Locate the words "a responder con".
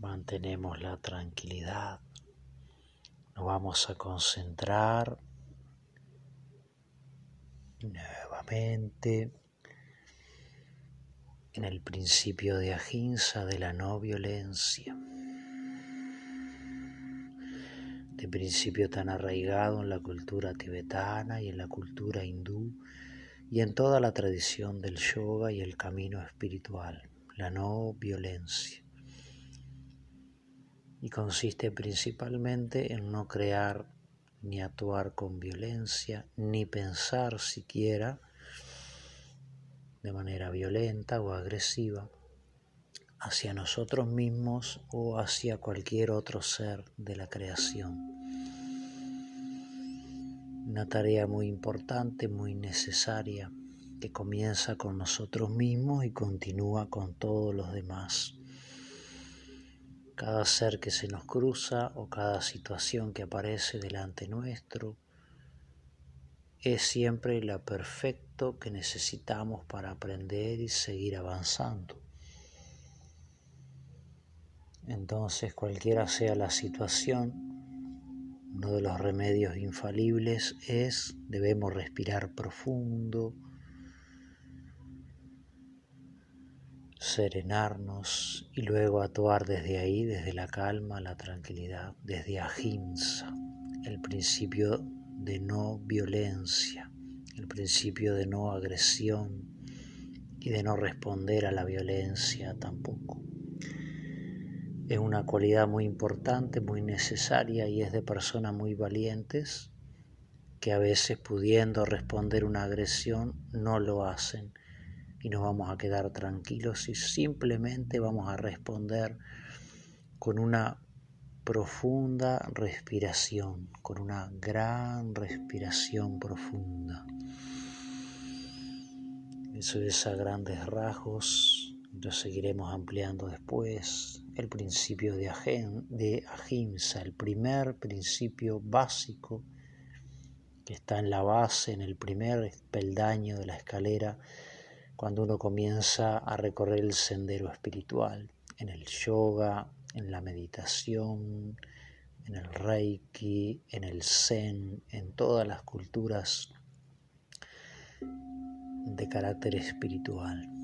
118.28-120.38